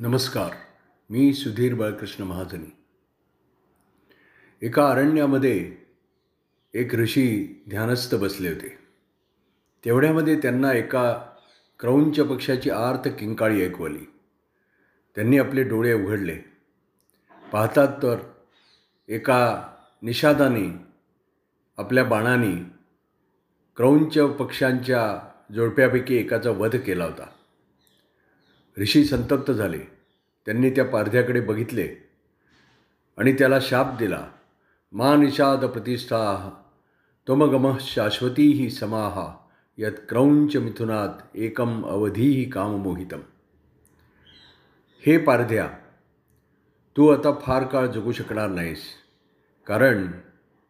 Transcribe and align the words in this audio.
नमस्कार 0.00 0.50
मी 1.10 1.34
सुधीर 1.34 1.74
बाळकृष्ण 1.74 2.24
महाजनी. 2.24 2.76
एका 4.66 4.90
अरण्यामध्ये 4.90 5.76
एक 6.74 6.94
ऋषी 6.94 7.62
ध्यानस्थ 7.68 8.14
बसले 8.14 8.48
होते. 8.48 8.78
तेवढ्यामध्ये 9.84 10.38
त्यांना 10.38 10.72
एका 10.72 11.22
क्रौंच 11.80 12.20
पक्षाची 12.20 12.70
आर्त 12.70 13.08
किंकाळी 13.18 13.64
ऐकवली. 13.64 14.12
त्यांनी 15.14 15.38
आपले 15.38 15.62
डोळे 15.62 15.94
उघडले. 15.94 16.38
पाहतात 17.52 17.88
तर 18.02 18.16
एका 19.08 19.68
निषादाने 20.02 20.74
आपल्या 21.76 22.04
बाणाने 22.04 22.54
क्रौंच 23.76 24.18
पक्षांच्या 24.18 25.32
जोडप्यापैकी 25.54 26.16
एकाचा 26.16 26.50
वध 26.50 26.76
केला 26.76 27.04
होता. 27.04 27.30
ऋषी 28.80 29.04
संतप्त 29.04 29.50
झाले. 29.50 29.78
त्यांनी 30.46 30.70
त्या 30.70 30.84
पारध्याकडे 30.84 31.40
बघितले 31.40 31.88
आणि 33.18 33.32
त्याला 33.32 33.58
शाप 33.60 33.98
दिला. 33.98 34.28
मा 34.92 35.16
निषाद 35.16 35.64
प्रतिष्ठा 35.64 36.50
त्वमगम 37.26 37.76
शाश्वती 37.80 38.52
ही 38.52 38.70
समाहा 38.70 39.36
यत 39.78 39.92
क्रौंच 40.08 40.56
मिथुनात 40.56 41.08
एकम 41.34 41.86
अवधीही 41.86 42.44
काममोहितम. 42.50 43.20
हे 45.06 45.18
पारध्या 45.18 45.68
तू 46.96 47.08
आता 47.08 47.32
फार 47.32 47.64
काळ 47.64 47.86
जगू 47.86 48.12
शकणार 48.12 48.48
नाहीस 48.50 48.82
कारण 49.66 50.06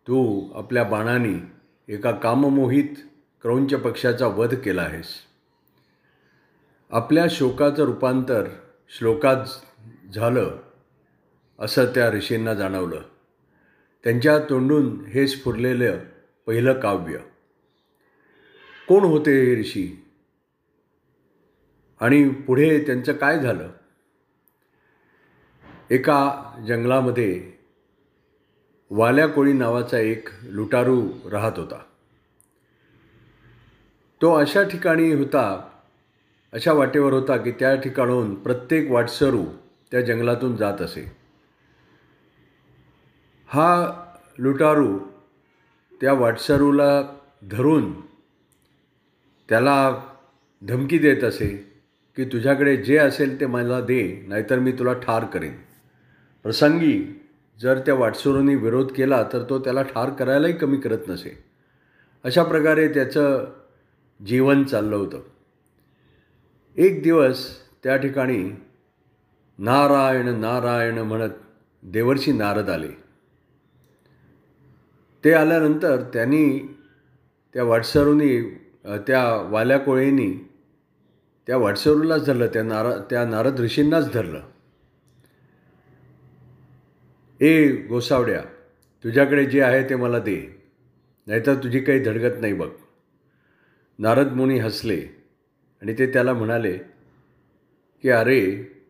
तू 0.09 0.49
आपल्या 0.55 0.85
बाणाने 0.85 1.53
एका 1.95 2.11
काममोहित 2.11 2.97
क्रौंच 3.43 3.75
पक्षाचा 3.75 4.27
वध 4.27 4.55
केला 4.55 4.83
आहेस. 4.83 5.28
आपल्या 6.91 7.27
शोकाचं 7.31 7.85
रूपांतर 7.85 8.49
श्लोकात 8.89 9.37
झालं 10.15 10.59
असं 11.59 11.85
त्या 11.85 12.11
ऋषींना 12.11 12.55
जाणवलं. 12.55 13.03
त्यांच्या 14.05 14.39
तोंडून 14.39 15.05
हे 15.05 15.29
स्फुरलेलं 15.29 15.99
पहिलं 16.47 16.81
काव्य. 16.81 17.19
कोण 18.89 19.03
होते 19.03 19.45
हे 19.45 19.61
ऋषी? 19.61 20.05
आणि 22.01 22.29
पुढे 22.29 22.87
त्यांचं 22.87 23.13
काय 23.13 23.39
झालं? 23.39 23.71
एका 25.91 26.43
जंगलामध्ये 26.69 27.53
वाल्या 28.91 29.27
कोळी 29.27 29.53
नावाचा 29.53 29.99
एक 29.99 30.29
लुटारू 30.43 31.09
राहत 31.31 31.59
होता. 31.59 31.79
तो 34.23 34.35
अशा 34.35 34.63
ठिकाणी 34.63 35.13
होता 35.13 35.68
अशा 36.53 36.73
वाटेवर 36.73 37.13
होता 37.13 37.37
की 37.37 37.51
त्या 37.51 37.75
ठिकाणून 37.75 38.35
प्रत्येक 38.35 38.91
वाटसरू 38.91 39.45
त्या 39.91 40.01
जंगलातून 40.01 40.57
जात 40.57 40.81
असे. 40.81 41.13
हा 43.47 44.03
लुटारू 44.39 44.99
त्या 46.01 46.13
वाटसरूला 46.13 47.03
धरून 47.51 48.01
त्याला 49.49 50.07
धमकी 50.63 50.99
देत 50.99 51.25
असे 51.25 51.49
की 52.17 52.25
तुझ्याकडे 52.25 52.77
जे 52.77 52.97
असेल 52.97 53.41
ते 53.41 53.47
मला 53.47 53.81
दे 53.81 54.25
नाहीतर 54.29 54.59
मी 54.59 54.73
तुला 54.73 54.93
ठार 54.93 55.25
करेन. 55.25 55.57
प्रसंगी 56.43 57.25
जर 57.61 57.79
त्या 57.79 57.95
वाटसरूंनी 57.95 58.55
विरोध 58.55 58.93
केला 58.93 59.23
तर 59.33 59.43
तो 59.51 59.59
त्याला 59.59 59.83
ठार 59.83 60.11
करायलाही 60.11 60.53
कमी 60.53 60.77
करत 60.77 61.09
नसे. 61.09 61.45
अशा 62.25 62.43
प्रकारे 62.43 62.89
त्याचं 62.89 63.45
जीवन 64.27 64.65
चाललं 64.65 64.97
होतं. 64.97 65.21
एक 66.79 67.03
दिवस 67.03 67.59
त्या 67.85 67.97
ठिकाणी 67.97 68.51
नारायण 69.59 70.29
नारायण 70.29 70.99
म्हणत 70.99 71.31
देवर्षी 71.83 72.33
नारद 72.33 72.69
आले. 72.71 72.89
ते 75.25 75.33
आल्यानंतर 75.33 76.01
त्यांनी 76.01 76.77
त्या 77.55 77.65
वाटसरूनी 77.65 78.43
त्या 79.07 79.49
वाल्या 79.51 79.79
कोळीनी 79.79 80.51
त्या 81.47 81.57
वाटसरूलाच 81.57 82.27
धरलं 82.27 82.47
त्या 82.47 82.63
नारा 82.63 82.97
त्या 83.11 83.25
नारद 83.25 83.61
ऋषींनाच 83.61 84.13
धरलं. 84.13 84.41
ए 87.41 87.71
गोसावड्या 87.87 88.43
तुझ्याकडे 89.05 89.45
जे 89.45 89.63
आहे 89.63 89.89
ते 89.91 89.95
मला 89.95 90.19
दे 90.19 90.41
नाहीतर 91.27 91.55
तुझी 91.55 91.81
काही 91.81 91.99
धडगत 91.99 92.41
नाही 92.41 92.53
बघ. 92.53 92.71
नारद 93.99 94.33
मुनी 94.33 94.59
हसले. 94.59 95.18
आणि 95.83 95.95
ते 95.99 96.13
त्याला 96.13 96.33
म्हणाले 96.33 96.79
की 98.03 98.11
अरे 98.11 98.41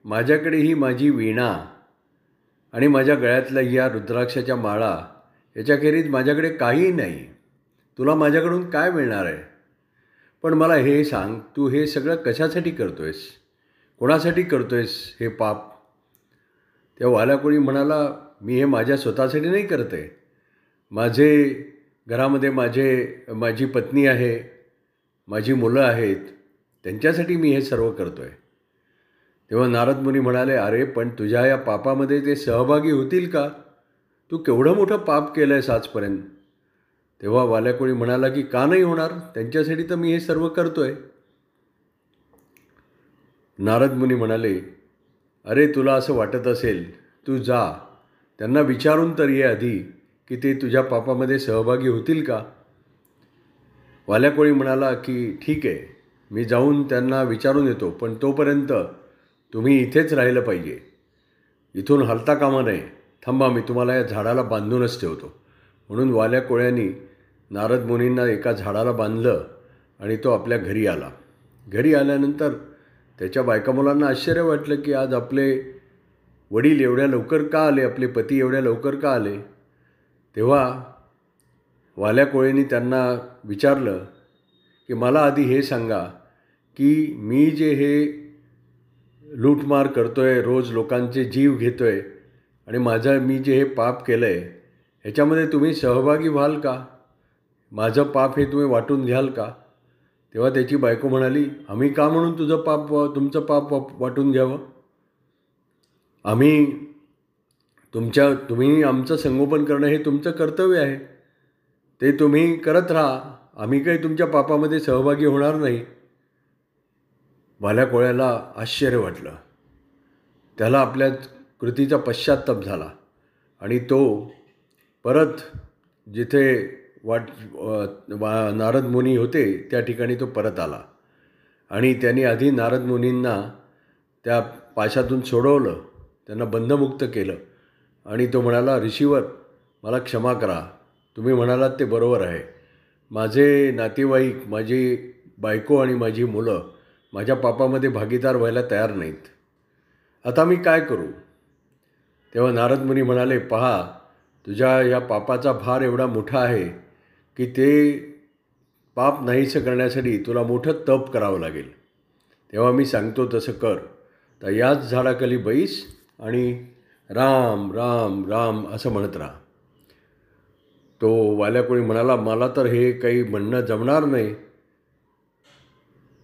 माझ्याकडे 0.05 0.57
ही 0.57 0.75
माझी 0.75 1.11
वीणा 1.11 1.65
आणि 2.73 2.87
माझ्या 2.87 3.15
गळ्यातल्या 3.15 3.63
या 3.63 3.89
रुद्राक्षाच्या 3.89 4.57
माळा 4.57 5.07
याच्याखेरीज 5.57 6.09
माझ्याकडे 6.09 6.51
काहीही 6.51 6.93
नाही. 6.93 7.27
तुला 7.99 8.15
माझ्याकडून 8.15 8.71
काय 8.71 8.91
मिळणार 8.91 9.25
आहे? 9.25 9.43
पण 10.43 10.55
मला 10.55 10.75
हे 10.75 11.05
सांग 11.05 11.41
तू 11.57 11.69
हे 11.69 11.87
सगळं 11.87 12.17
कशासाठी 12.17 12.71
करतो 12.71 13.03
आहेस 13.03 13.29
कोणासाठी 13.99 14.43
करतो 14.43 14.75
आहेस 14.75 15.17
हे 15.21 15.29
पाप? 15.29 15.71
त्या 16.99 17.09
वाल्याकोळी 17.09 17.59
म्हणाला 17.59 18.29
मी 18.41 18.55
हे 18.55 18.65
माझ्या 18.65 18.97
स्वतःसाठी 18.97 19.49
नाही 19.49 19.67
करत 19.67 19.89
आहे. 19.93 20.09
माझे 20.91 21.55
घरामध्ये 22.09 22.51
माझे 22.51 23.17
माझी 23.29 23.67
पत्नी 23.67 24.07
आहे 24.07 24.39
माझी 25.29 25.53
मुलं 25.53 25.81
आहेत 25.81 26.17
त्यांच्यासाठी 26.85 27.37
मी 27.37 27.51
हे 27.51 27.63
सर्व 27.63 27.91
करतो 27.91 28.23
आहे 28.23 28.31
तेव्हा 29.51 29.67
नारद 29.69 29.97
मुनी 29.97 30.21
म्हणाले 30.21 30.55
अरे 30.55 30.85
पण 30.85 31.09
तुझ्या 31.09 31.47
या 31.47 31.57
पापामध्ये 31.57 32.21
ते 32.27 32.37
सहभागी 32.37 32.91
होतील 32.91 33.29
का? 33.31 33.49
तू 34.31 34.39
केवढं 34.39 34.75
मोठं 34.75 34.97
पाप 34.97 35.35
केलं 35.37 35.55
आहेस 35.55 35.71
आजपर्यंत. 35.71 36.23
तेव्हा 37.23 37.45
वाल्याकोळी 37.45 37.93
म्हणाला 37.93 38.29
की 38.29 38.43
का 38.43 38.67
नाही 38.67 38.83
होणार? 38.83 39.13
त्यांच्यासाठी 39.35 39.83
तर 39.83 39.95
मी 39.95 40.13
हे 40.13 40.21
सर्व 40.21 40.49
करतो 40.49 40.81
आहे 40.81 40.95
नारद 43.59 43.93
मुनी 43.93 44.15
म्हणाले 44.15 44.61
अरे 45.45 45.67
तुला 45.67 45.95
असं 45.95 46.15
वाटत 46.15 46.47
असेल 46.47 47.01
तू 47.27 47.37
जा. 47.37 47.73
त्यांना 48.39 48.61
विचारून 48.61 49.19
तर 49.19 49.29
ये 49.29 49.43
आधी 49.43 49.79
की 50.29 50.37
ते 50.37 50.55
तुझ्या 50.55 50.83
पापामध्ये 50.83 51.39
सहभागी 51.39 51.89
होतील 51.89 52.25
का? 52.25 52.45
वाल्याकोळी 54.09 54.53
म्हणाला 54.53 54.93
की 54.95 55.39
ठीक 55.43 55.67
आहे. 55.67 55.98
मी 56.31 56.45
जाऊन 56.45 56.83
त्यांना 56.83 57.23
विचारून 57.23 57.67
येतो 57.67 57.91
पण 57.91 58.15
तोपर्यंत 58.15 58.73
तुम्ही 59.55 59.83
इथेच 59.83 60.13
राहिलं 60.13 60.41
पाहिजे. 60.41 60.81
इथून 61.75 62.03
हलता 62.03 62.35
कामा 62.35 62.63
नये. 62.63 62.89
थांबा 63.27 63.49
मी 63.49 63.61
तुम्हाला 63.61 63.95
या 63.95 64.03
झाडाला 64.03 64.43
बांधूनच 64.43 65.01
ठेवतो. 65.01 65.33
म्हणून 65.89 66.11
वाल्या 66.11 66.41
कोळ्यांनी 66.41 66.89
नारद 67.51 67.85
मुनींना 67.85 68.25
एका 68.25 68.53
झाडाला 68.53 68.93
बांधलं 68.93 69.45
आणि 70.01 70.17
तो 70.17 70.31
आपल्या 70.31 70.59
घरी 70.59 70.87
आला. 70.87 71.11
घरी 71.69 71.95
आल्यानंतर 71.95 72.53
त्याच्या 73.19 73.43
बायका 73.43 73.73
मुलांना 73.73 74.07
आश्चर्य 74.07 74.41
वाटलं 74.41 74.77
की 74.77 74.93
आज 74.93 75.15
आपले 75.15 75.79
वडील 76.51 76.81
एवढ्या 76.81 77.07
लवकर 77.07 77.43
का 77.43 77.67
आले? 77.67 77.83
आपले 77.83 78.07
पती 78.07 78.39
एवढ्या 78.39 78.61
लवकर 78.61 78.95
का 78.95 79.13
आले? 79.13 79.39
तेव्हा 80.37 80.85
वाल्या 81.97 82.27
कोळींनी 82.27 82.65
त्यांना 82.65 83.29
विचारलं 83.45 84.05
की 84.89 84.95
मला 84.95 85.21
आधी 85.21 85.43
हे 85.43 85.63
सांगा 85.63 86.05
की 86.77 87.15
मी 87.19 87.51
जे 87.51 87.75
हे 87.75 88.07
लूटमार 89.27 89.87
करतो 89.87 90.21
आहे 90.21 90.43
रोज 90.43 90.73
लोकांचे 90.73 91.25
जीव 91.25 91.57
घेतो 91.57 91.85
आहे 91.85 92.01
आणि 92.67 92.79
माझं 92.79 93.19
मी 93.19 93.39
जे 93.39 93.55
हे 93.55 93.65
पाप 93.65 94.07
केलं 94.07 94.27
आहे 94.27 94.41
ह्याच्यामध्ये 95.05 95.47
तुम्ही 95.47 95.75
सहभागी 95.75 96.29
व्हाल 96.29 96.61
का? 96.61 96.85
माझं 97.73 98.03
पाप 98.03 98.39
हे 98.39 98.45
तुम्ही 98.45 98.67
वाटून 98.67 99.05
घ्याल 99.05 99.27
का? 99.27 99.51
तेव्हा 100.35 100.51
त्याची 100.51 100.77
बायको 100.77 101.09
म्हणाली 101.09 101.47
आम्ही 101.69 101.93
का 101.93 102.09
म्हणून 102.09 102.39
तुझं 102.39 102.57
पाप 102.57 103.15
तुमचं 103.15 103.41
पाप 103.41 104.03
वाटून 104.03 104.33
घ्यावं? 104.33 104.59
आम्ही 106.25 106.85
तुमच्या 107.95 108.35
तुम्ही 108.35 108.83
आमचं 108.83 109.17
संगोपन 109.17 109.65
करणं 109.65 109.87
हे 109.87 109.99
तुमचं 109.99 110.31
कर्तव्य 110.31 110.81
आहे. 110.81 110.97
ते 112.01 112.13
तुम्ही 112.13 112.57
करत 112.57 112.91
राहा. 112.91 113.38
आम्ही 113.59 113.85
काही 113.85 114.03
तुमच्या 114.03 114.27
पापामध्ये 114.27 114.81
सहभागी 114.81 115.27
होणार 115.27 115.55
नाही. 115.55 115.85
भाल्या 117.61 117.87
कोळ्याला 117.87 118.53
आश्चर्य 118.57 118.97
वाटलं. 118.97 119.35
त्याला 120.59 120.81
आपल्या 120.81 121.09
कृतीचा 121.61 121.97
पश्चात्ताप 121.97 122.65
झाला 122.65 122.91
आणि 123.61 123.79
तो 123.79 124.33
परत 125.05 125.57
जिथे 126.15 126.71
वाट 127.05 127.23
वा 128.13 128.51
नारद 128.55 128.85
मुनी 128.85 129.17
होते 129.17 129.69
त्या 129.71 129.81
ठिकाणी 129.81 130.15
तो 130.15 130.27
परत 130.27 130.59
आला. 130.59 130.81
आणि 131.71 131.95
त्यांनी 131.95 132.25
आधी 132.25 132.51
नारद 132.51 132.81
मुनींना 132.81 133.59
त्या 134.25 134.41
पाशातून 134.77 135.21
सोडवलं. 135.21 135.81
त्यांना 136.27 136.45
बंधमुक्त 136.45 137.05
केलं. 137.05 137.35
आणि 138.07 138.27
तो 138.27 138.41
म्हणाला 138.41 138.79
ऋषीवर 138.79 139.23
मला 139.83 139.99
क्षमा 139.99 140.33
करा. 140.33 140.71
तुम्ही 141.17 141.35
म्हणालात 141.35 141.71
ते 141.81 141.85
बरोबर 141.85 142.27
आहे. 142.27 142.58
माझे 143.11 143.71
नातेवाईक 143.71 144.37
माझी 144.47 145.13
बायको 145.39 145.77
आणि 145.77 145.95
माझी 145.95 146.25
मुलं 146.25 146.71
माझ्या 147.13 147.37
पापामध्ये 147.37 147.89
भागीदार 147.89 148.37
व्हायला 148.37 148.61
तयार 148.71 148.95
नाहीत. 148.95 149.29
आता 150.25 150.45
मी 150.45 150.57
काय 150.57 150.81
करू? 150.81 151.07
तेव्हा 152.35 152.53
नारद 152.53 152.79
मुनी 152.79 153.03
म्हणाले 153.03 153.39
पहा 153.39 153.99
तुझ्या 154.47 154.83
या 154.83 154.99
पापाचा 154.99 155.53
भार 155.53 155.81
एवढा 155.81 156.07
मोठा 156.07 156.39
आहे 156.39 156.69
की 157.37 157.47
ते 157.47 157.99
पाप 158.97 159.23
नाहीसं 159.23 159.61
करण्यासाठी 159.61 160.19
तुला 160.19 160.43
मोठं 160.43 160.73
तप 160.73 161.11
करावं 161.13 161.41
लागेल. 161.41 161.79
तेव्हा 162.53 162.73
मी 162.73 162.87
सांगतो 162.87 163.29
तसं 163.35 163.53
कर. 163.53 163.77
तर 164.43 164.49
याच 164.49 164.91
झाडाखाली 164.91 165.37
बैस 165.37 165.85
आणि 166.19 166.67
राम 167.11 167.73
राम 167.73 168.31
राम 168.31 168.69
असं 168.69 168.93
म्हणत 168.93 169.17
राहा. 169.17 169.35
तो 171.03 171.37
वाल्या 171.37 171.63
कोणी 171.63 171.81
म्हणाला 171.81 172.17
मला 172.17 172.49
तर 172.57 172.67
हे 172.67 172.93
काही 172.93 173.23
म्हणणं 173.23 173.61
जमणार 173.61 174.05
नाही. 174.05 174.35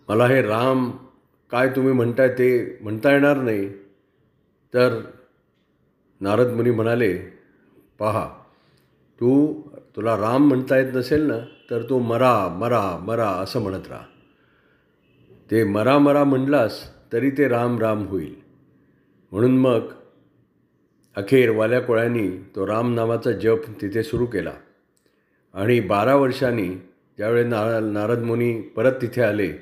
मला 0.08 0.26
हे 0.26 0.42
राम 0.42 0.90
काय 1.50 1.68
तुम्ही 1.68 1.92
म्हणताय 1.92 2.28
ते 2.28 2.78
म्हणता 2.80 3.12
येणार 3.12 3.36
नाही. 3.36 3.68
तर 4.74 5.00
नारद 6.20 6.48
मुनी 6.48 6.70
म्हणाले 6.70 7.18
पहा 7.98 8.28
तू 9.20 9.60
तुला 9.96 10.16
राम 10.16 10.48
म्हणता 10.48 10.78
येत 10.78 10.94
नसेल 10.94 11.22
ना 11.22 11.38
तर 11.70 11.82
तू 11.82 11.98
मरा 11.98 12.48
मरा 12.48 12.98
मरा 13.02 13.28
असं 13.28 13.60
म्हणत 13.60 13.88
राहा. 13.88 14.04
ते 15.50 15.64
मरा 15.64 15.98
मरा 15.98 16.24
म्हणलास 16.24 16.82
तरी 17.12 17.30
ते 17.30 17.48
राम 17.48 17.78
राम 17.78 18.06
होईल. 18.06 18.34
म्हणून 19.32 19.58
मग 19.58 19.80
अखेर 21.16 21.50
वाल्या 21.50 21.80
कोळ्यांनी 21.80 22.28
तो 22.56 22.66
राम 22.66 22.94
नावाचा 22.94 23.32
जप 23.32 23.58
तिथे 23.80 24.02
सुरू 24.02 24.26
केला. 24.26 24.52
आणि 25.54 25.80
बारा 25.80 26.14
वर्षांनी 26.16 26.68
ज्यावेळी 27.16 27.48
नार 27.48 27.80
नारद 27.80 28.18
मुनी 28.18 28.60
परत 28.60 28.92
तिथे 29.02 29.22
आले 29.22 29.52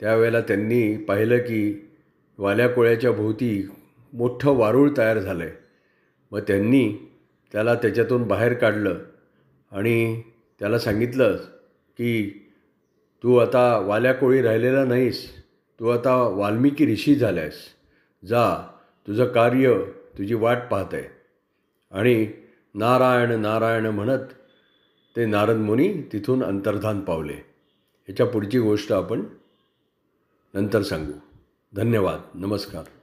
त्यावेळेला 0.00 0.40
त्यांनी 0.40 0.96
पाहिलं 0.96 1.38
की 1.38 1.90
वाल्या 2.38 2.68
कोळ्याच्या 2.68 3.12
भोवती 3.12 3.68
मोठं 4.12 4.50
वारूळ 4.50 4.90
तयार 4.96 5.18
झालं 5.18 5.44
आहे 5.44 5.52
मग 6.30 6.38
त्यांनी 6.38 7.12
त्याला 7.52 7.74
त्याच्यातून 7.74 8.22
बाहेर 8.22 8.54
काढलं 8.54 8.98
आणि 9.72 10.22
त्याला 10.60 10.78
सांगितलं 10.78 11.36
की 11.98 12.38
तू 13.22 13.36
आता 13.36 13.78
वाल्या 13.78 14.12
कोळी 14.12 14.42
राहिलेला 14.42 14.84
नाहीस 14.84 15.42
तू 15.80 15.88
आता 15.88 16.16
वाल्मिकी 16.16 16.92
ऋषी 16.92 17.14
झाल्यास. 17.14 17.52
जा 18.28 18.68
तुझं 19.08 19.24
कार्य 19.24 19.74
तुझी 20.18 20.34
वाट 20.34 20.58
पाहत 20.70 20.94
आहे 20.94 21.04
आणि 21.90 22.28
नारायण 22.74 23.40
नारायण 23.40 23.86
म्हणत 23.86 24.32
ते 25.16 25.26
नारद 25.26 25.56
मुनी 25.56 25.94
तिथून 26.12 26.42
अंतर्धान 26.42 27.00
पावले. 27.00 27.32
ह्याच्या 27.32 28.26
पुढची 28.26 28.58
गोष्ट 28.58 28.92
आपण 28.92 29.24
नंतर 30.54 30.82
सांगू. 30.82 31.12
धन्यवाद. 31.74 32.20
नमस्कार. 32.34 33.01